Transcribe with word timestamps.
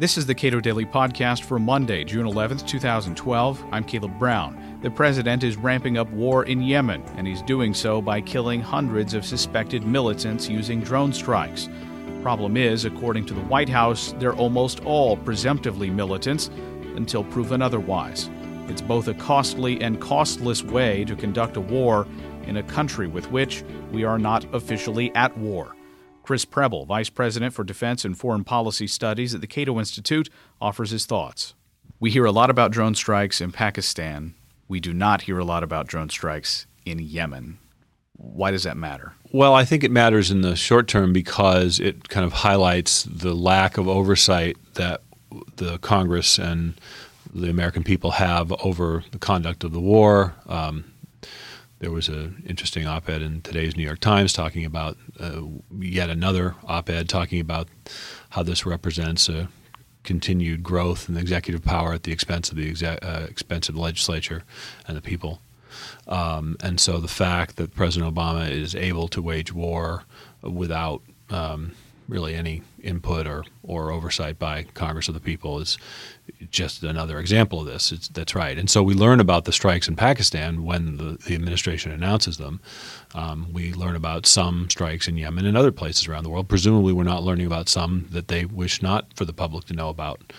This 0.00 0.16
is 0.16 0.26
the 0.26 0.34
Cato 0.36 0.60
Daily 0.60 0.86
Podcast 0.86 1.42
for 1.42 1.58
Monday, 1.58 2.04
June 2.04 2.24
11th, 2.24 2.64
2012. 2.68 3.64
I'm 3.72 3.82
Caleb 3.82 4.16
Brown. 4.16 4.78
The 4.80 4.92
president 4.92 5.42
is 5.42 5.56
ramping 5.56 5.98
up 5.98 6.08
war 6.10 6.44
in 6.44 6.62
Yemen, 6.62 7.02
and 7.16 7.26
he's 7.26 7.42
doing 7.42 7.74
so 7.74 8.00
by 8.00 8.20
killing 8.20 8.60
hundreds 8.60 9.12
of 9.12 9.26
suspected 9.26 9.84
militants 9.84 10.48
using 10.48 10.78
drone 10.78 11.12
strikes. 11.12 11.68
Problem 12.22 12.56
is, 12.56 12.84
according 12.84 13.26
to 13.26 13.34
the 13.34 13.40
White 13.40 13.68
House, 13.68 14.14
they're 14.20 14.36
almost 14.36 14.84
all 14.84 15.16
presumptively 15.16 15.90
militants 15.90 16.48
until 16.94 17.24
proven 17.24 17.60
otherwise. 17.60 18.30
It's 18.68 18.80
both 18.80 19.08
a 19.08 19.14
costly 19.14 19.82
and 19.82 20.00
costless 20.00 20.62
way 20.62 21.04
to 21.06 21.16
conduct 21.16 21.56
a 21.56 21.60
war 21.60 22.06
in 22.44 22.58
a 22.58 22.62
country 22.62 23.08
with 23.08 23.32
which 23.32 23.64
we 23.90 24.04
are 24.04 24.20
not 24.20 24.46
officially 24.54 25.12
at 25.16 25.36
war. 25.36 25.74
Chris 26.28 26.44
Preble, 26.44 26.84
Vice 26.84 27.08
President 27.08 27.54
for 27.54 27.64
Defense 27.64 28.04
and 28.04 28.14
Foreign 28.14 28.44
Policy 28.44 28.86
Studies 28.86 29.34
at 29.34 29.40
the 29.40 29.46
Cato 29.46 29.78
Institute, 29.78 30.28
offers 30.60 30.90
his 30.90 31.06
thoughts. 31.06 31.54
We 32.00 32.10
hear 32.10 32.26
a 32.26 32.30
lot 32.30 32.50
about 32.50 32.70
drone 32.70 32.94
strikes 32.94 33.40
in 33.40 33.50
Pakistan. 33.50 34.34
We 34.68 34.78
do 34.78 34.92
not 34.92 35.22
hear 35.22 35.38
a 35.38 35.44
lot 35.46 35.62
about 35.62 35.86
drone 35.86 36.10
strikes 36.10 36.66
in 36.84 36.98
Yemen. 36.98 37.56
Why 38.12 38.50
does 38.50 38.64
that 38.64 38.76
matter? 38.76 39.14
Well, 39.32 39.54
I 39.54 39.64
think 39.64 39.82
it 39.82 39.90
matters 39.90 40.30
in 40.30 40.42
the 40.42 40.54
short 40.54 40.86
term 40.86 41.14
because 41.14 41.80
it 41.80 42.10
kind 42.10 42.26
of 42.26 42.34
highlights 42.34 43.04
the 43.04 43.32
lack 43.32 43.78
of 43.78 43.88
oversight 43.88 44.58
that 44.74 45.00
the 45.56 45.78
Congress 45.78 46.38
and 46.38 46.74
the 47.32 47.48
American 47.48 47.84
people 47.84 48.10
have 48.10 48.52
over 48.62 49.02
the 49.12 49.18
conduct 49.18 49.64
of 49.64 49.72
the 49.72 49.80
war. 49.80 50.34
Um, 50.46 50.92
there 51.80 51.90
was 51.90 52.08
an 52.08 52.42
interesting 52.46 52.86
op-ed 52.86 53.22
in 53.22 53.40
today's 53.42 53.76
New 53.76 53.84
York 53.84 54.00
Times 54.00 54.32
talking 54.32 54.64
about 54.64 54.96
uh, 55.20 55.42
yet 55.78 56.10
another 56.10 56.56
op-ed 56.66 57.08
talking 57.08 57.40
about 57.40 57.68
how 58.30 58.42
this 58.42 58.66
represents 58.66 59.28
a 59.28 59.48
continued 60.02 60.62
growth 60.62 61.08
in 61.08 61.16
executive 61.16 61.62
power 61.62 61.92
at 61.92 62.02
the 62.02 62.12
expense 62.12 62.50
of 62.50 62.56
the 62.56 62.70
exe- 62.70 62.82
uh, 62.82 63.26
expense 63.28 63.68
of 63.68 63.74
the 63.74 63.80
legislature 63.80 64.42
and 64.86 64.96
the 64.96 65.02
people. 65.02 65.40
Um, 66.08 66.56
and 66.62 66.80
so 66.80 66.98
the 66.98 67.08
fact 67.08 67.56
that 67.56 67.74
President 67.74 68.12
Obama 68.12 68.50
is 68.50 68.74
able 68.74 69.06
to 69.08 69.22
wage 69.22 69.52
war 69.52 70.04
without 70.42 71.02
um, 71.30 71.72
really 72.08 72.34
any 72.34 72.62
input 72.82 73.26
or, 73.26 73.44
or 73.62 73.92
oversight 73.92 74.38
by 74.38 74.64
Congress 74.74 75.08
of 75.08 75.14
the 75.14 75.20
people 75.20 75.60
is 75.60 75.76
just 76.50 76.82
another 76.82 77.18
example 77.18 77.60
of 77.60 77.66
this. 77.66 77.92
It's, 77.92 78.08
that's 78.08 78.34
right. 78.34 78.58
And 78.58 78.70
so 78.70 78.82
we 78.82 78.94
learn 78.94 79.20
about 79.20 79.44
the 79.44 79.52
strikes 79.52 79.88
in 79.88 79.96
Pakistan 79.96 80.64
when 80.64 80.96
the, 80.96 81.18
the 81.26 81.34
administration 81.34 81.92
announces 81.92 82.38
them. 82.38 82.60
Um, 83.14 83.52
we 83.52 83.74
learn 83.74 83.94
about 83.94 84.26
some 84.26 84.70
strikes 84.70 85.06
in 85.06 85.16
Yemen 85.16 85.46
and 85.46 85.56
other 85.56 85.72
places 85.72 86.08
around 86.08 86.24
the 86.24 86.30
world. 86.30 86.48
Presumably, 86.48 86.92
we're 86.92 87.04
not 87.04 87.22
learning 87.22 87.46
about 87.46 87.68
some 87.68 88.08
that 88.10 88.28
they 88.28 88.46
wish 88.46 88.82
not 88.82 89.12
for 89.14 89.24
the 89.24 89.32
public 89.32 89.66
to 89.66 89.74
know 89.74 89.90
about, 89.90 90.32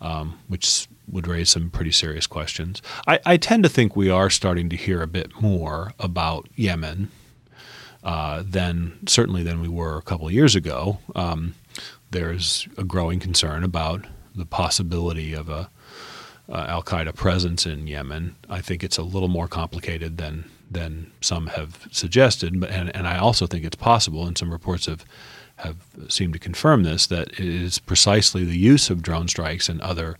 um, 0.00 0.38
which 0.46 0.86
would 1.10 1.26
raise 1.26 1.50
some 1.50 1.70
pretty 1.70 1.92
serious 1.92 2.26
questions. 2.26 2.80
I, 3.06 3.18
I, 3.24 3.36
tend 3.38 3.62
to 3.62 3.68
think 3.68 3.96
we 3.96 4.10
are 4.10 4.28
starting 4.28 4.68
to 4.68 4.76
hear 4.76 5.00
a 5.00 5.06
bit 5.06 5.40
more 5.40 5.94
about 5.98 6.48
Yemen 6.54 7.10
uh, 8.04 8.42
than 8.46 9.06
certainly 9.06 9.42
than 9.42 9.60
we 9.60 9.68
were 9.68 9.98
a 9.98 10.02
couple 10.02 10.26
of 10.26 10.32
years 10.32 10.54
ago. 10.54 10.98
Um, 11.14 11.54
there's 12.10 12.68
a 12.76 12.84
growing 12.84 13.20
concern 13.20 13.64
about 13.64 14.06
the 14.34 14.46
possibility 14.46 15.34
of 15.34 15.48
a 15.48 15.70
uh, 16.48 16.66
Al 16.68 16.82
Qaeda 16.82 17.14
presence 17.14 17.66
in 17.66 17.86
Yemen. 17.86 18.36
I 18.48 18.60
think 18.60 18.82
it's 18.82 18.96
a 18.96 19.02
little 19.02 19.28
more 19.28 19.48
complicated 19.48 20.16
than 20.16 20.44
than 20.70 21.10
some 21.22 21.46
have 21.48 21.88
suggested, 21.90 22.60
but, 22.60 22.70
and, 22.70 22.94
and 22.94 23.08
I 23.08 23.18
also 23.18 23.46
think 23.46 23.64
it's 23.64 23.76
possible, 23.76 24.26
and 24.26 24.36
some 24.36 24.50
reports 24.50 24.86
have 24.86 25.04
have 25.56 25.76
seemed 26.08 26.34
to 26.34 26.38
confirm 26.38 26.84
this, 26.84 27.06
that 27.08 27.32
it 27.32 27.40
is 27.40 27.80
precisely 27.80 28.44
the 28.44 28.56
use 28.56 28.90
of 28.90 29.02
drone 29.02 29.26
strikes 29.26 29.68
and 29.68 29.80
other 29.80 30.16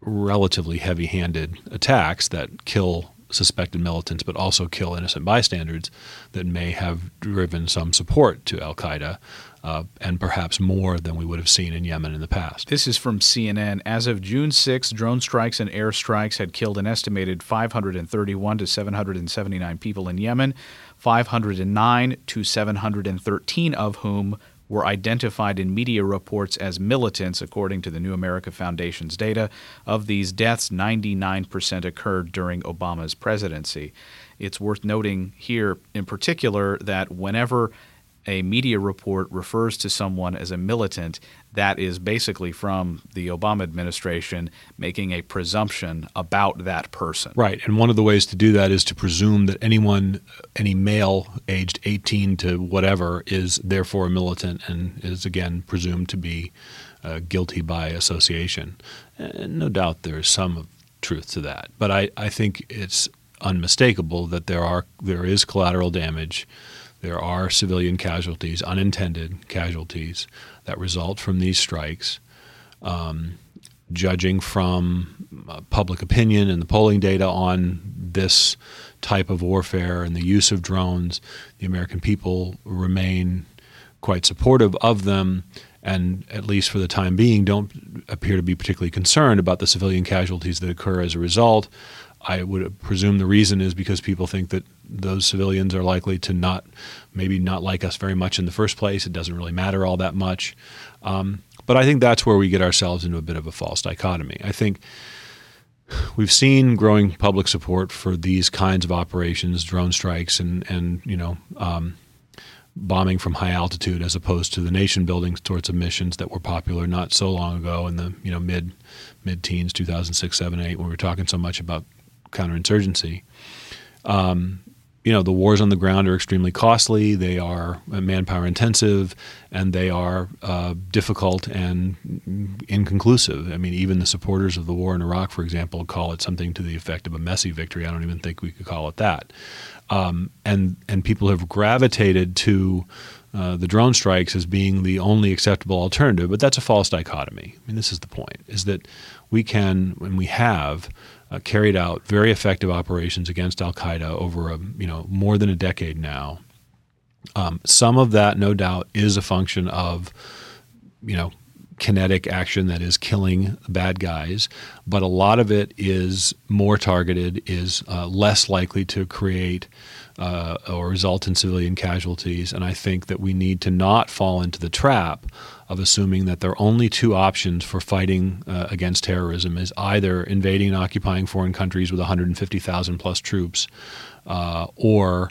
relatively 0.00 0.76
heavy-handed 0.78 1.56
attacks 1.70 2.28
that 2.28 2.66
kill 2.66 3.13
suspected 3.30 3.80
militants, 3.80 4.22
but 4.22 4.36
also 4.36 4.66
kill 4.66 4.94
innocent 4.94 5.24
bystanders, 5.24 5.90
that 6.32 6.46
may 6.46 6.70
have 6.72 7.18
driven 7.20 7.68
some 7.68 7.92
support 7.92 8.44
to 8.46 8.60
Al 8.60 8.74
Qaeda, 8.74 9.18
uh, 9.62 9.84
and 10.00 10.20
perhaps 10.20 10.60
more 10.60 10.98
than 10.98 11.16
we 11.16 11.24
would 11.24 11.38
have 11.38 11.48
seen 11.48 11.72
in 11.72 11.84
Yemen 11.84 12.14
in 12.14 12.20
the 12.20 12.28
past. 12.28 12.68
This 12.68 12.86
is 12.86 12.96
from 12.98 13.18
CNN. 13.18 13.80
As 13.86 14.06
of 14.06 14.20
June 14.20 14.52
6, 14.52 14.90
drone 14.90 15.20
strikes 15.20 15.58
and 15.58 15.70
airstrikes 15.70 16.36
had 16.36 16.52
killed 16.52 16.76
an 16.76 16.86
estimated 16.86 17.42
531 17.42 18.58
to 18.58 18.66
779 18.66 19.78
people 19.78 20.08
in 20.08 20.18
Yemen, 20.18 20.54
509 20.98 22.16
to 22.26 22.44
713 22.44 23.74
of 23.74 23.96
whom 23.96 24.38
were 24.68 24.86
identified 24.86 25.58
in 25.58 25.74
media 25.74 26.04
reports 26.04 26.56
as 26.56 26.80
militants, 26.80 27.42
according 27.42 27.82
to 27.82 27.90
the 27.90 28.00
New 28.00 28.12
America 28.12 28.50
Foundation's 28.50 29.16
data. 29.16 29.50
Of 29.86 30.06
these 30.06 30.32
deaths, 30.32 30.70
99% 30.70 31.84
occurred 31.84 32.32
during 32.32 32.62
Obama's 32.62 33.14
presidency. 33.14 33.92
It's 34.38 34.60
worth 34.60 34.84
noting 34.84 35.32
here, 35.36 35.78
in 35.94 36.06
particular, 36.06 36.78
that 36.78 37.12
whenever 37.12 37.70
a 38.26 38.42
media 38.42 38.78
report 38.78 39.30
refers 39.30 39.76
to 39.78 39.90
someone 39.90 40.36
as 40.36 40.50
a 40.50 40.56
militant, 40.56 41.20
that 41.52 41.78
is 41.78 41.98
basically 41.98 42.52
from 42.52 43.02
the 43.14 43.28
Obama 43.28 43.62
administration 43.62 44.50
making 44.76 45.12
a 45.12 45.22
presumption 45.22 46.08
about 46.16 46.64
that 46.64 46.90
person. 46.90 47.32
Right. 47.36 47.60
And 47.64 47.78
one 47.78 47.90
of 47.90 47.96
the 47.96 48.02
ways 48.02 48.26
to 48.26 48.36
do 48.36 48.52
that 48.52 48.70
is 48.70 48.84
to 48.84 48.94
presume 48.94 49.46
that 49.46 49.62
anyone, 49.62 50.20
any 50.56 50.74
male 50.74 51.26
aged 51.48 51.78
18 51.84 52.36
to 52.38 52.60
whatever, 52.60 53.22
is 53.26 53.60
therefore 53.62 54.06
a 54.06 54.10
militant 54.10 54.68
and 54.68 55.02
is 55.04 55.24
again 55.24 55.62
presumed 55.66 56.08
to 56.08 56.16
be 56.16 56.52
uh, 57.04 57.20
guilty 57.28 57.60
by 57.60 57.88
association. 57.88 58.76
And 59.18 59.58
no 59.58 59.68
doubt 59.68 60.02
there 60.02 60.18
is 60.18 60.28
some 60.28 60.68
truth 61.02 61.30
to 61.32 61.40
that. 61.42 61.70
But 61.78 61.90
I, 61.90 62.10
I 62.16 62.28
think 62.28 62.66
it's 62.68 63.08
unmistakable 63.40 64.26
that 64.28 64.46
there 64.46 64.64
are 64.64 64.86
there 65.02 65.24
is 65.24 65.44
collateral 65.44 65.90
damage 65.90 66.48
there 67.04 67.20
are 67.20 67.50
civilian 67.50 67.98
casualties, 67.98 68.62
unintended 68.62 69.46
casualties 69.46 70.26
that 70.64 70.78
result 70.78 71.20
from 71.20 71.38
these 71.38 71.58
strikes. 71.58 72.18
Um, 72.80 73.38
judging 73.92 74.40
from 74.40 75.28
uh, 75.46 75.60
public 75.68 76.00
opinion 76.00 76.48
and 76.48 76.62
the 76.62 76.66
polling 76.66 77.00
data 77.00 77.26
on 77.26 77.82
this 77.94 78.56
type 79.02 79.28
of 79.28 79.42
warfare 79.42 80.02
and 80.02 80.16
the 80.16 80.24
use 80.24 80.50
of 80.50 80.62
drones, 80.62 81.20
the 81.58 81.66
American 81.66 82.00
people 82.00 82.56
remain 82.64 83.44
quite 84.00 84.24
supportive 84.24 84.74
of 84.76 85.04
them 85.04 85.44
and 85.82 86.24
at 86.30 86.46
least 86.46 86.70
for 86.70 86.78
the 86.78 86.88
time 86.88 87.14
being 87.14 87.44
don't 87.44 88.02
appear 88.08 88.36
to 88.36 88.42
be 88.42 88.54
particularly 88.54 88.90
concerned 88.90 89.38
about 89.38 89.58
the 89.58 89.66
civilian 89.66 90.04
casualties 90.04 90.60
that 90.60 90.70
occur 90.70 91.02
as 91.02 91.14
a 91.14 91.18
result. 91.18 91.68
I 92.24 92.42
would 92.42 92.78
presume 92.80 93.18
the 93.18 93.26
reason 93.26 93.60
is 93.60 93.74
because 93.74 94.00
people 94.00 94.26
think 94.26 94.50
that 94.50 94.64
those 94.88 95.26
civilians 95.26 95.74
are 95.74 95.82
likely 95.82 96.18
to 96.20 96.32
not, 96.32 96.64
maybe 97.12 97.38
not 97.38 97.62
like 97.62 97.84
us 97.84 97.96
very 97.96 98.14
much 98.14 98.38
in 98.38 98.46
the 98.46 98.52
first 98.52 98.76
place. 98.76 99.06
It 99.06 99.12
doesn't 99.12 99.36
really 99.36 99.52
matter 99.52 99.84
all 99.84 99.96
that 99.98 100.14
much. 100.14 100.56
Um, 101.02 101.42
but 101.66 101.76
I 101.76 101.84
think 101.84 102.00
that's 102.00 102.24
where 102.24 102.36
we 102.36 102.48
get 102.48 102.62
ourselves 102.62 103.04
into 103.04 103.18
a 103.18 103.22
bit 103.22 103.36
of 103.36 103.46
a 103.46 103.52
false 103.52 103.82
dichotomy. 103.82 104.38
I 104.42 104.52
think 104.52 104.80
we've 106.16 106.32
seen 106.32 106.76
growing 106.76 107.12
public 107.12 107.48
support 107.48 107.92
for 107.92 108.16
these 108.16 108.48
kinds 108.50 108.84
of 108.84 108.92
operations, 108.92 109.64
drone 109.64 109.92
strikes, 109.92 110.40
and 110.40 110.68
and 110.70 111.02
you 111.04 111.16
know. 111.16 111.36
Um, 111.56 111.96
bombing 112.76 113.18
from 113.18 113.34
high 113.34 113.52
altitude 113.52 114.02
as 114.02 114.16
opposed 114.16 114.52
to 114.52 114.60
the 114.60 114.70
nation 114.70 115.04
building 115.04 115.36
sorts 115.46 115.68
of 115.68 115.76
missions 115.76 116.16
that 116.16 116.32
were 116.32 116.40
popular 116.40 116.88
not 116.88 117.12
so 117.12 117.30
long 117.30 117.56
ago 117.58 117.86
in 117.86 117.94
the 117.94 118.12
you 118.24 118.32
know 118.32 118.40
mid 118.40 118.72
mid 119.24 119.44
teens 119.44 119.72
2006 119.72 120.36
7 120.36 120.58
8 120.58 120.76
when 120.76 120.88
we 120.88 120.92
were 120.92 120.96
talking 120.96 121.24
so 121.24 121.38
much 121.38 121.60
about 121.60 121.84
counterinsurgency. 122.34 123.22
Um, 124.04 124.60
you 125.04 125.12
know, 125.12 125.22
the 125.22 125.32
wars 125.32 125.60
on 125.60 125.68
the 125.68 125.76
ground 125.76 126.08
are 126.08 126.14
extremely 126.14 126.50
costly. 126.50 127.14
They 127.14 127.38
are 127.38 127.82
manpower 127.86 128.46
intensive, 128.46 129.14
and 129.52 129.74
they 129.74 129.90
are 129.90 130.30
uh, 130.40 130.74
difficult 130.90 131.46
and 131.46 132.56
inconclusive. 132.68 133.52
I 133.52 133.58
mean, 133.58 133.74
even 133.74 133.98
the 133.98 134.06
supporters 134.06 134.56
of 134.56 134.64
the 134.64 134.72
war 134.72 134.94
in 134.94 135.02
Iraq, 135.02 135.30
for 135.30 135.42
example, 135.42 135.84
call 135.84 136.12
it 136.12 136.22
something 136.22 136.54
to 136.54 136.62
the 136.62 136.74
effect 136.74 137.06
of 137.06 137.12
a 137.12 137.18
messy 137.18 137.50
victory. 137.50 137.84
I 137.84 137.90
don't 137.90 138.02
even 138.02 138.18
think 138.18 138.40
we 138.40 138.50
could 138.50 138.64
call 138.64 138.88
it 138.88 138.96
that. 138.96 139.30
Um, 139.90 140.30
and 140.46 140.76
and 140.88 141.04
people 141.04 141.28
have 141.28 141.50
gravitated 141.50 142.34
to 142.36 142.86
uh, 143.34 143.56
the 143.58 143.68
drone 143.68 143.92
strikes 143.92 144.34
as 144.34 144.46
being 144.46 144.84
the 144.84 144.98
only 144.98 145.32
acceptable 145.32 145.78
alternative, 145.78 146.30
but 146.30 146.40
that's 146.40 146.56
a 146.56 146.62
false 146.62 146.88
dichotomy. 146.88 147.54
I 147.56 147.66
mean, 147.66 147.76
this 147.76 147.92
is 147.92 147.98
the 147.98 148.08
point: 148.08 148.40
is 148.48 148.64
that 148.64 148.88
we 149.30 149.44
can, 149.44 149.98
and 150.00 150.16
we 150.16 150.26
have 150.26 150.88
uh, 151.30 151.38
carried 151.40 151.76
out 151.76 152.06
very 152.06 152.30
effective 152.30 152.70
operations 152.70 153.28
against 153.28 153.60
Al 153.62 153.72
Qaeda 153.72 154.02
over 154.02 154.50
a, 154.50 154.58
you 154.78 154.86
know 154.86 155.06
more 155.08 155.38
than 155.38 155.48
a 155.48 155.56
decade 155.56 155.98
now. 155.98 156.40
Um, 157.36 157.60
some 157.64 157.98
of 157.98 158.10
that, 158.12 158.38
no 158.38 158.54
doubt, 158.54 158.88
is 158.94 159.16
a 159.16 159.22
function 159.22 159.68
of 159.68 160.12
you 161.02 161.16
know 161.16 161.32
kinetic 161.78 162.26
action 162.26 162.66
that 162.68 162.80
is 162.80 162.96
killing 162.96 163.56
bad 163.68 164.00
guys, 164.00 164.48
but 164.86 165.02
a 165.02 165.06
lot 165.06 165.38
of 165.38 165.50
it 165.50 165.72
is 165.76 166.34
more 166.48 166.78
targeted, 166.78 167.42
is 167.46 167.82
uh, 167.88 168.06
less 168.06 168.48
likely 168.48 168.84
to 168.86 169.06
create 169.06 169.68
uh, 170.18 170.56
or 170.68 170.88
result 170.88 171.26
in 171.26 171.34
civilian 171.34 171.74
casualties. 171.74 172.52
And 172.52 172.64
I 172.64 172.72
think 172.72 173.06
that 173.06 173.20
we 173.20 173.34
need 173.34 173.60
to 173.62 173.70
not 173.70 174.10
fall 174.10 174.42
into 174.42 174.60
the 174.60 174.70
trap 174.70 175.26
of 175.68 175.80
assuming 175.80 176.26
that 176.26 176.40
there 176.40 176.50
are 176.50 176.62
only 176.62 176.88
two 176.88 177.14
options 177.14 177.64
for 177.64 177.80
fighting 177.80 178.42
uh, 178.46 178.68
against 178.70 179.04
terrorism 179.04 179.56
is 179.58 179.72
either 179.76 180.22
invading 180.22 180.68
and 180.68 180.76
occupying 180.76 181.26
foreign 181.26 181.52
countries 181.52 181.90
with 181.90 182.00
150,000 182.00 182.98
plus 182.98 183.18
troops 183.18 183.66
uh, 184.26 184.66
or 184.76 185.30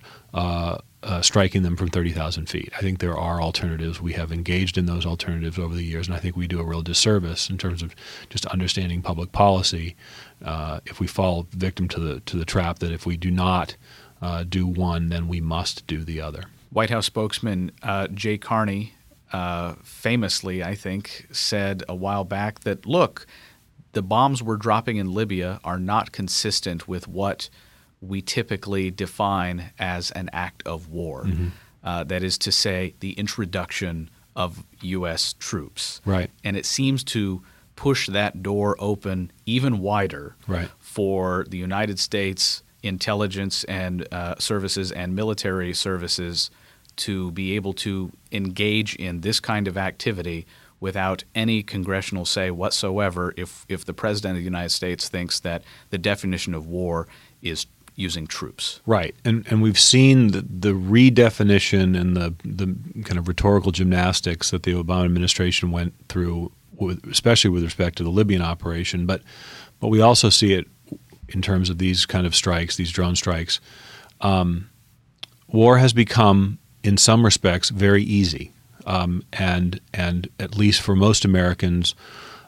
uh, 1.04 1.22
striking 1.22 1.64
them 1.64 1.76
from 1.76 1.90
30,000 1.90 2.48
feet. 2.48 2.72
I 2.78 2.82
think 2.82 3.00
there 3.00 3.18
are 3.18 3.42
alternatives. 3.42 4.02
We 4.02 4.14
have 4.14 4.32
engaged 4.32 4.78
in 4.78 4.86
those 4.86 5.06
alternatives 5.06 5.60
over 5.60 5.76
the 5.76 5.84
years, 5.84 6.08
and 6.08 6.16
I 6.16 6.20
think 6.20 6.36
we 6.36 6.48
do 6.48 6.60
a 6.60 6.64
real 6.64 6.82
disservice 6.82 7.50
in 7.50 7.58
terms 7.58 7.84
of 7.84 7.94
just 8.30 8.46
understanding 8.48 9.02
public 9.02 9.32
policy 9.32 9.96
uh, 10.44 10.80
if 10.86 11.00
we 11.00 11.08
fall 11.08 11.48
victim 11.52 11.88
to 11.90 12.00
the 12.00 12.20
to 12.22 12.38
the 12.38 12.46
trap 12.46 12.80
that 12.80 12.92
if 12.92 13.06
we 13.06 13.18
do 13.18 13.32
not 13.32 13.76
uh, 14.22 14.44
do 14.44 14.66
one, 14.66 15.10
then 15.10 15.28
we 15.28 15.42
must 15.42 15.86
do 15.88 16.04
the 16.04 16.22
other. 16.22 16.46
White 16.72 16.90
House 16.90 17.06
spokesman 17.06 17.72
uh, 17.84 18.08
Jay 18.08 18.38
Carney 18.38 18.94
uh, 19.32 19.76
famously, 19.84 20.64
I 20.64 20.76
think, 20.76 21.28
said 21.32 21.84
a 21.90 21.96
while 21.96 22.24
back 22.24 22.62
that 22.62 22.86
look, 22.86 23.28
the 23.92 24.02
bombs 24.02 24.42
we're 24.42 24.58
dropping 24.58 24.98
in 24.98 25.14
Libya 25.14 25.60
are 25.64 25.80
not 25.80 26.12
consistent 26.12 26.88
with 26.88 27.08
what 27.08 27.50
we 28.08 28.22
typically 28.22 28.92
define 28.92 29.72
as 29.80 30.12
an 30.12 30.30
act 30.34 30.64
of 30.66 30.90
war. 30.90 31.24
Mm-hmm. 31.24 31.48
Uh, 31.84 32.04
that 32.06 32.24
is 32.24 32.38
to 32.38 32.52
say, 32.52 32.94
the 33.02 33.12
introduction 33.14 34.10
of 34.36 34.64
U.S. 34.82 35.34
troops. 35.34 36.00
Right. 36.06 36.32
And 36.44 36.56
it 36.56 36.66
seems 36.66 37.04
to 37.06 37.44
push 37.76 38.08
that 38.08 38.42
door 38.42 38.76
open 38.80 39.32
even 39.46 39.80
wider 39.80 40.36
right. 40.48 40.70
for 40.80 41.46
the 41.50 41.58
United 41.58 42.00
States 42.00 42.64
intelligence 42.84 43.64
and 43.66 44.08
uh, 44.14 44.36
services 44.38 44.92
and 44.92 45.16
military 45.16 45.74
services 45.74 46.52
to 46.96 47.32
be 47.32 47.56
able 47.56 47.74
to 47.74 48.12
engage 48.32 48.96
in 48.96 49.22
this 49.22 49.40
kind 49.40 49.68
of 49.68 49.78
activity 49.78 50.46
without 50.80 51.24
any 51.34 51.64
congressional 51.64 52.26
say 52.26 52.52
whatsoever 52.52 53.34
if, 53.38 53.66
if 53.70 53.86
the 53.86 53.94
President 53.94 54.34
of 54.34 54.38
the 54.38 54.44
United 54.44 54.70
States 54.70 55.08
thinks 55.08 55.40
that 55.40 55.64
the 55.92 55.98
definition 55.98 56.54
of 56.54 56.68
war 56.68 57.08
is 57.42 57.66
using 57.96 58.28
troops. 58.28 58.82
Right, 58.86 59.16
and 59.24 59.46
and 59.50 59.62
we've 59.62 59.80
seen 59.80 60.28
the, 60.28 60.42
the 60.42 60.74
redefinition 60.74 62.00
and 62.00 62.16
the 62.16 62.34
the 62.44 62.76
kind 63.04 63.18
of 63.18 63.28
rhetorical 63.28 63.72
gymnastics 63.72 64.52
that 64.52 64.64
the 64.64 64.74
Obama 64.74 65.06
administration 65.06 65.72
went 65.72 65.94
through, 66.10 66.52
with, 66.72 67.06
especially 67.08 67.50
with 67.50 67.64
respect 67.64 67.98
to 67.98 68.04
the 68.04 68.10
Libyan 68.10 68.42
operation. 68.42 69.06
But 69.06 69.22
but 69.80 69.90
we 69.90 70.02
also 70.02 70.30
see 70.30 70.54
it 70.54 70.68
in 71.30 71.42
terms 71.42 71.70
of 71.70 71.78
these 71.78 72.06
kind 72.06 72.26
of 72.26 72.36
strikes, 72.36 72.76
these 72.76 72.92
drone 72.92 73.16
strikes. 73.16 73.60
Um, 74.22 74.70
war 75.48 75.78
has 75.78 75.94
become, 75.94 76.60
in 76.84 76.98
some 76.98 77.26
respects, 77.26 77.70
very 77.70 78.04
easy, 78.04 78.54
um, 78.86 79.24
and 79.34 79.80
and 79.94 80.30
at 80.40 80.58
least 80.58 80.82
for 80.82 80.96
most 80.96 81.26
Americans, 81.26 81.96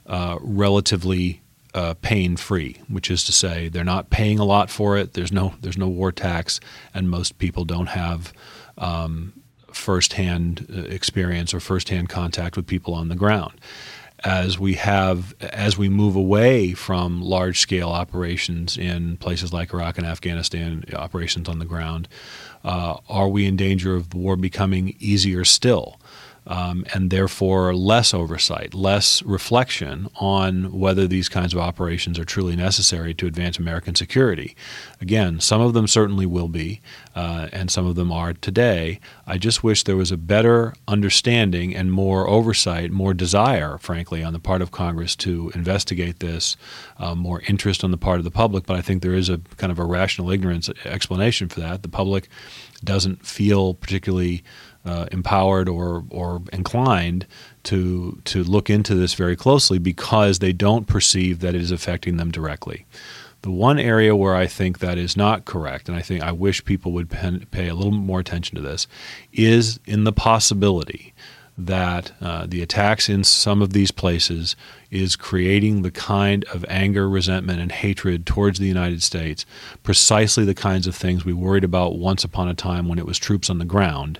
uh, 0.05 0.37
relatively 0.41 1.41
uh, 1.75 1.93
pain 2.01 2.37
free, 2.37 2.81
which 2.87 3.11
is 3.11 3.23
to 3.25 3.33
say 3.33 3.67
they're 3.67 3.83
not 3.83 4.09
paying 4.09 4.39
a 4.39 4.45
lot 4.45 4.69
for 4.69 4.97
it. 4.97 5.13
There's 5.13 5.31
no 5.31 5.53
there's 5.59 5.77
no 5.77 5.89
war 5.89 6.11
tax, 6.11 6.61
and 6.93 7.09
most 7.09 7.37
people 7.37 7.65
don't 7.65 7.89
have 7.89 8.33
um, 8.77 9.33
firsthand 9.73 10.65
uh, 10.73 10.83
experience 10.83 11.53
or 11.53 11.59
firsthand 11.59 12.07
contact 12.07 12.55
with 12.55 12.65
people 12.65 12.93
on 12.93 13.09
the 13.09 13.15
ground. 13.15 13.59
As 14.23 14.57
we 14.57 14.75
have 14.75 15.35
as 15.41 15.77
we 15.77 15.89
move 15.89 16.15
away 16.15 16.73
from 16.73 17.21
large 17.21 17.59
scale 17.59 17.89
operations 17.89 18.77
in 18.77 19.17
places 19.17 19.51
like 19.51 19.73
Iraq 19.73 19.97
and 19.97 20.07
Afghanistan, 20.07 20.85
operations 20.93 21.49
on 21.49 21.59
the 21.59 21.65
ground, 21.65 22.07
uh, 22.63 22.95
are 23.09 23.27
we 23.27 23.45
in 23.45 23.57
danger 23.57 23.95
of 23.95 24.13
war 24.13 24.37
becoming 24.37 24.95
easier 24.99 25.43
still? 25.43 25.99
Um, 26.47 26.85
and 26.93 27.09
therefore 27.09 27.73
less 27.73 28.13
oversight, 28.13 28.73
less 28.73 29.23
reflection 29.23 30.07
on 30.15 30.71
whether 30.71 31.07
these 31.07 31.29
kinds 31.29 31.53
of 31.53 31.59
operations 31.59 32.19
are 32.19 32.25
truly 32.25 32.55
necessary 32.55 33.13
to 33.15 33.27
advance 33.27 33.57
American 33.57 33.95
security. 33.95 34.55
Again, 35.01 35.39
some 35.39 35.61
of 35.61 35.73
them 35.73 35.87
certainly 35.87 36.25
will 36.25 36.47
be, 36.47 36.81
uh, 37.15 37.49
and 37.51 37.71
some 37.71 37.85
of 37.85 37.95
them 37.95 38.11
are 38.11 38.33
today. 38.33 38.99
I 39.25 39.37
just 39.37 39.63
wish 39.63 39.83
there 39.83 39.95
was 39.95 40.11
a 40.11 40.17
better 40.17 40.73
understanding 40.87 41.75
and 41.75 41.91
more 41.91 42.27
oversight, 42.27 42.91
more 42.91 43.13
desire, 43.13 43.77
frankly, 43.77 44.23
on 44.23 44.33
the 44.33 44.39
part 44.39 44.61
of 44.61 44.71
Congress 44.71 45.15
to 45.17 45.51
investigate 45.55 46.19
this, 46.19 46.57
uh, 46.97 47.15
more 47.15 47.41
interest 47.47 47.83
on 47.83 47.91
the 47.91 47.97
part 47.97 48.19
of 48.19 48.23
the 48.23 48.31
public. 48.31 48.65
But 48.65 48.75
I 48.75 48.81
think 48.81 49.01
there 49.01 49.13
is 49.13 49.29
a 49.29 49.39
kind 49.57 49.71
of 49.71 49.79
a 49.79 49.85
rational 49.85 50.31
ignorance 50.31 50.69
explanation 50.85 51.49
for 51.49 51.59
that. 51.61 51.81
The 51.81 51.89
public 51.89 52.29
doesn't 52.85 53.25
feel 53.25 53.73
particularly 53.73 54.43
uh, 54.85 55.07
empowered 55.11 55.67
or 55.67 56.05
or 56.09 56.41
inclined 56.53 57.25
to 57.63 58.21
to 58.25 58.43
look 58.43 58.69
into 58.69 58.95
this 58.95 59.13
very 59.15 59.35
closely 59.35 59.79
because 59.79 60.39
they 60.39 60.53
don't 60.53 60.87
perceive 60.87 61.39
that 61.39 61.55
it 61.55 61.61
is 61.61 61.71
affecting 61.71 62.17
them 62.17 62.31
directly. 62.31 62.85
The 63.41 63.51
one 63.51 63.77
area 63.77 64.15
where 64.15 64.35
I 64.35 64.47
think 64.47 64.79
that 64.79 64.97
is 64.97 65.15
not 65.15 65.45
correct, 65.45 65.87
and 65.87 65.97
I 65.97 66.01
think 66.01 66.23
I 66.23 66.31
wish 66.31 66.65
people 66.65 66.91
would 66.93 67.09
pay 67.09 67.67
a 67.67 67.75
little 67.75 67.91
more 67.91 68.19
attention 68.19 68.55
to 68.55 68.61
this, 68.61 68.87
is 69.33 69.79
in 69.85 70.03
the 70.03 70.13
possibility 70.13 71.13
that 71.57 72.11
uh, 72.21 72.45
the 72.45 72.61
attacks 72.61 73.07
in 73.07 73.23
some 73.23 73.61
of 73.61 73.71
these 73.71 73.91
places 73.91 74.55
is 74.91 75.15
creating 75.15 75.81
the 75.81 75.91
kind 75.91 76.43
of 76.45 76.65
anger, 76.67 77.09
resentment, 77.09 77.59
and 77.59 77.71
hatred 77.71 78.25
towards 78.25 78.59
the 78.59 78.67
United 78.67 79.01
States, 79.01 79.45
precisely 79.83 80.43
the 80.43 80.53
kinds 80.53 80.85
of 80.85 80.95
things 80.95 81.23
we 81.23 81.33
worried 81.33 81.63
about 81.63 81.97
once 81.97 82.23
upon 82.23 82.49
a 82.49 82.53
time 82.53 82.87
when 82.87 82.99
it 82.99 83.05
was 83.05 83.17
troops 83.17 83.49
on 83.49 83.57
the 83.57 83.65
ground, 83.65 84.19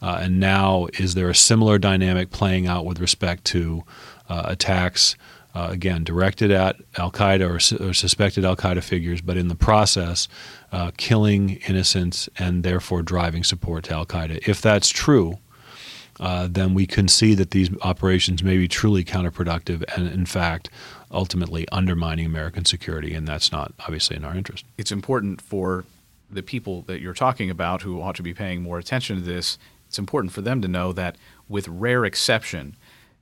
uh, 0.00 0.20
and 0.22 0.38
now, 0.38 0.86
is 0.98 1.14
there 1.14 1.28
a 1.28 1.34
similar 1.34 1.78
dynamic 1.78 2.30
playing 2.30 2.66
out 2.66 2.84
with 2.84 3.00
respect 3.00 3.44
to 3.46 3.82
uh, 4.28 4.42
attacks, 4.46 5.16
uh, 5.54 5.68
again, 5.70 6.04
directed 6.04 6.50
at 6.50 6.76
Al 6.96 7.10
Qaeda 7.10 7.48
or, 7.48 7.58
su- 7.58 7.78
or, 7.78 7.92
suspected 7.92 8.44
Al 8.44 8.56
Qaeda 8.56 8.82
figures, 8.82 9.20
but 9.20 9.36
in 9.36 9.48
the 9.48 9.56
process, 9.56 10.28
uh, 10.70 10.92
killing 10.96 11.56
innocents 11.66 12.28
and 12.38 12.62
therefore 12.62 13.02
driving 13.02 13.42
support 13.42 13.84
to 13.84 13.94
Al 13.94 14.06
Qaeda? 14.06 14.46
If 14.46 14.62
that's 14.62 14.88
true, 14.88 15.38
uh, 16.20 16.48
then 16.50 16.74
we 16.74 16.86
can 16.86 17.08
see 17.08 17.34
that 17.34 17.50
these 17.52 17.70
operations 17.82 18.42
may 18.42 18.56
be 18.56 18.68
truly 18.68 19.04
counterproductive 19.04 19.84
and, 19.96 20.08
in 20.08 20.26
fact, 20.26 20.70
ultimately 21.10 21.66
undermining 21.70 22.26
American 22.26 22.64
security, 22.64 23.14
and 23.14 23.26
that's 23.26 23.52
not 23.52 23.72
obviously 23.80 24.16
in 24.16 24.24
our 24.24 24.34
interest. 24.34 24.64
It's 24.76 24.92
important 24.92 25.40
for 25.40 25.84
the 26.30 26.42
people 26.42 26.82
that 26.82 27.00
you're 27.00 27.14
talking 27.14 27.48
about 27.48 27.82
who 27.82 28.02
ought 28.02 28.16
to 28.16 28.22
be 28.22 28.34
paying 28.34 28.62
more 28.62 28.78
attention 28.78 29.16
to 29.16 29.22
this 29.22 29.58
it's 29.88 29.98
important 29.98 30.32
for 30.32 30.42
them 30.42 30.60
to 30.62 30.68
know 30.68 30.92
that, 30.92 31.16
with 31.48 31.66
rare 31.66 32.04
exception, 32.04 32.76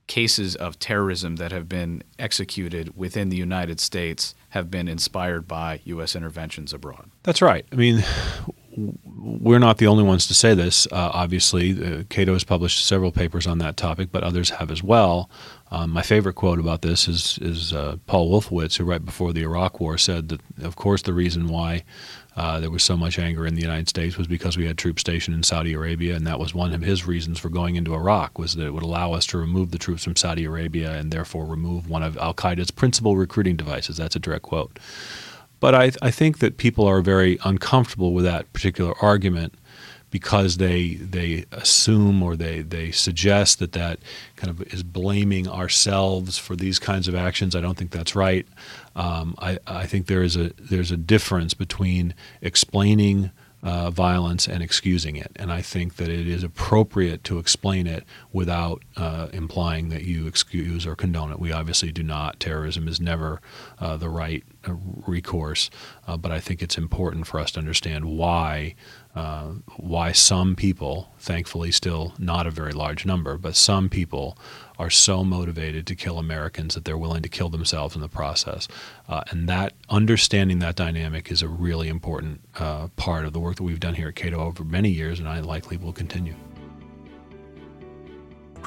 cases 0.05 0.55
of 0.55 0.77
terrorism 0.79 1.37
that 1.37 1.51
have 1.51 1.67
been 1.67 2.03
executed 2.19 2.95
within 2.95 3.29
the 3.29 3.37
United 3.37 3.79
States 3.79 4.35
have 4.49 4.69
been 4.69 4.87
inspired 4.87 5.47
by 5.47 5.79
U.S. 5.85 6.15
interventions 6.15 6.73
abroad. 6.73 7.09
That's 7.23 7.41
right. 7.41 7.65
I 7.71 7.75
mean, 7.75 8.03
we're 9.27 9.59
not 9.59 9.77
the 9.77 9.87
only 9.87 10.03
ones 10.03 10.25
to 10.27 10.33
say 10.33 10.53
this. 10.53 10.87
Uh, 10.87 11.11
obviously, 11.13 11.71
uh, 11.83 12.03
Cato 12.09 12.33
has 12.33 12.43
published 12.43 12.85
several 12.85 13.11
papers 13.11 13.45
on 13.45 13.57
that 13.59 13.75
topic, 13.75 14.09
but 14.11 14.23
others 14.23 14.51
have 14.51 14.71
as 14.71 14.81
well. 14.81 15.29
Um, 15.69 15.91
my 15.91 16.01
favorite 16.01 16.35
quote 16.35 16.59
about 16.59 16.81
this 16.81 17.07
is 17.07 17.37
is 17.41 17.73
uh, 17.73 17.97
Paul 18.07 18.31
Wolfowitz, 18.31 18.77
who 18.77 18.85
right 18.85 19.03
before 19.03 19.33
the 19.33 19.43
Iraq 19.43 19.79
War 19.81 19.97
said 19.97 20.29
that, 20.29 20.41
of 20.63 20.77
course, 20.77 21.01
the 21.01 21.13
reason 21.13 21.47
why 21.47 21.83
uh, 22.37 22.59
there 22.59 22.69
was 22.69 22.83
so 22.83 22.95
much 22.95 23.19
anger 23.19 23.45
in 23.45 23.55
the 23.55 23.61
United 23.61 23.89
States 23.89 24.17
was 24.17 24.27
because 24.27 24.55
we 24.55 24.65
had 24.67 24.77
troops 24.77 25.01
stationed 25.01 25.35
in 25.35 25.43
Saudi 25.43 25.73
Arabia, 25.73 26.15
and 26.15 26.25
that 26.25 26.39
was 26.39 26.53
one 26.53 26.71
of 26.71 26.81
his 26.81 27.05
reasons 27.05 27.39
for 27.39 27.49
going 27.49 27.75
into 27.75 27.95
Iraq 27.95 28.37
was 28.39 28.55
that 28.55 28.65
it 28.65 28.73
would 28.73 28.83
allow 28.83 29.11
us 29.11 29.25
to 29.25 29.37
remove 29.37 29.71
the 29.71 29.79
troops 29.79 30.03
from 30.03 30.15
Saudi 30.15 30.45
Arabia 30.45 30.93
and 30.93 31.11
therefore 31.11 31.45
remove 31.45 31.89
one 31.89 32.03
of 32.03 32.17
Al 32.17 32.33
Qaeda's 32.33 32.71
principal 32.71 33.17
recruiting 33.17 33.57
devices. 33.57 33.97
That's 33.97 34.15
a 34.15 34.19
direct 34.19 34.43
quote. 34.43 34.79
But 35.59 35.73
I, 35.75 35.91
I 36.01 36.11
think 36.11 36.39
that 36.39 36.57
people 36.57 36.85
are 36.85 37.01
very 37.01 37.39
uncomfortable 37.43 38.13
with 38.13 38.25
that 38.25 38.51
particular 38.53 38.93
argument 39.01 39.55
because 40.09 40.57
they 40.57 40.95
they 40.95 41.45
assume 41.51 42.23
or 42.23 42.35
they 42.35 42.61
they 42.61 42.91
suggest 42.91 43.59
that 43.59 43.73
that 43.73 43.99
kind 44.35 44.49
of 44.49 44.61
is 44.73 44.83
blaming 44.83 45.47
ourselves 45.47 46.37
for 46.37 46.55
these 46.55 46.79
kinds 46.79 47.07
of 47.07 47.15
actions. 47.15 47.55
I 47.55 47.61
don't 47.61 47.77
think 47.77 47.91
that's 47.91 48.15
right. 48.15 48.47
Um, 48.95 49.35
I, 49.39 49.59
I 49.67 49.85
think 49.85 50.07
there 50.07 50.23
is 50.23 50.35
a 50.35 50.51
there's 50.57 50.91
a 50.91 50.97
difference 50.97 51.53
between 51.53 52.13
explaining 52.41 53.31
uh, 53.63 53.89
violence 53.89 54.47
and 54.47 54.63
excusing 54.63 55.17
it, 55.17 55.31
and 55.35 55.51
I 55.51 55.61
think 55.61 55.97
that 55.97 56.09
it 56.09 56.27
is 56.27 56.43
appropriate 56.43 57.23
to 57.25 57.39
explain 57.39 57.85
it 57.85 58.05
without 58.31 58.83
uh, 58.95 59.27
implying 59.33 59.89
that 59.89 60.03
you 60.03 60.27
excuse 60.27 60.85
or 60.85 60.95
condone 60.95 61.31
it. 61.31 61.39
We 61.39 61.51
obviously 61.51 61.91
do 61.91 62.03
not. 62.03 62.39
Terrorism 62.39 62.87
is 62.87 63.01
never 63.01 63.41
uh, 63.79 63.97
the 63.97 64.09
right 64.09 64.43
recourse. 64.75 65.69
Uh, 66.07 66.17
but 66.17 66.31
I 66.31 66.39
think 66.39 66.61
it's 66.61 66.77
important 66.77 67.27
for 67.27 67.39
us 67.39 67.51
to 67.51 67.59
understand 67.59 68.05
why 68.05 68.75
uh, 69.15 69.53
why 69.77 70.11
some 70.11 70.55
people, 70.55 71.09
thankfully 71.17 71.71
still 71.71 72.13
not 72.19 72.45
a 72.45 72.51
very 72.51 72.71
large 72.71 73.03
number, 73.03 73.35
but 73.35 73.55
some 73.55 73.89
people 73.89 74.37
are 74.77 74.91
so 74.91 75.23
motivated 75.23 75.87
to 75.87 75.95
kill 75.95 76.19
Americans 76.19 76.75
that 76.75 76.85
they're 76.85 76.99
willing 76.99 77.23
to 77.23 77.29
kill 77.29 77.49
themselves 77.49 77.95
in 77.95 78.01
the 78.01 78.07
process. 78.07 78.67
Uh, 79.09 79.23
and 79.31 79.49
that 79.49 79.73
understanding 79.89 80.59
that 80.59 80.75
dynamic 80.75 81.31
is 81.31 81.41
a 81.41 81.47
really 81.47 81.87
important 81.87 82.41
uh, 82.59 82.89
part 82.95 83.25
of 83.25 83.33
the 83.33 83.39
work 83.39 83.55
that 83.55 83.63
we've 83.63 83.79
done 83.79 83.95
here 83.95 84.09
at 84.09 84.15
Cato 84.15 84.37
over 84.37 84.63
many 84.63 84.89
years, 84.89 85.17
and 85.19 85.27
I 85.27 85.39
likely 85.39 85.77
will 85.77 85.93
continue. 85.93 86.35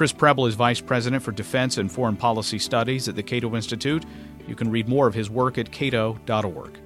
Chris 0.01 0.13
Preble 0.13 0.47
is 0.47 0.55
Vice 0.55 0.81
President 0.81 1.21
for 1.21 1.31
Defense 1.31 1.77
and 1.77 1.91
Foreign 1.91 2.15
Policy 2.15 2.57
Studies 2.57 3.07
at 3.07 3.15
the 3.15 3.21
Cato 3.21 3.55
Institute. 3.55 4.03
You 4.47 4.55
can 4.55 4.71
read 4.71 4.89
more 4.89 5.05
of 5.05 5.13
his 5.13 5.29
work 5.29 5.59
at 5.59 5.71
cato.org. 5.71 6.79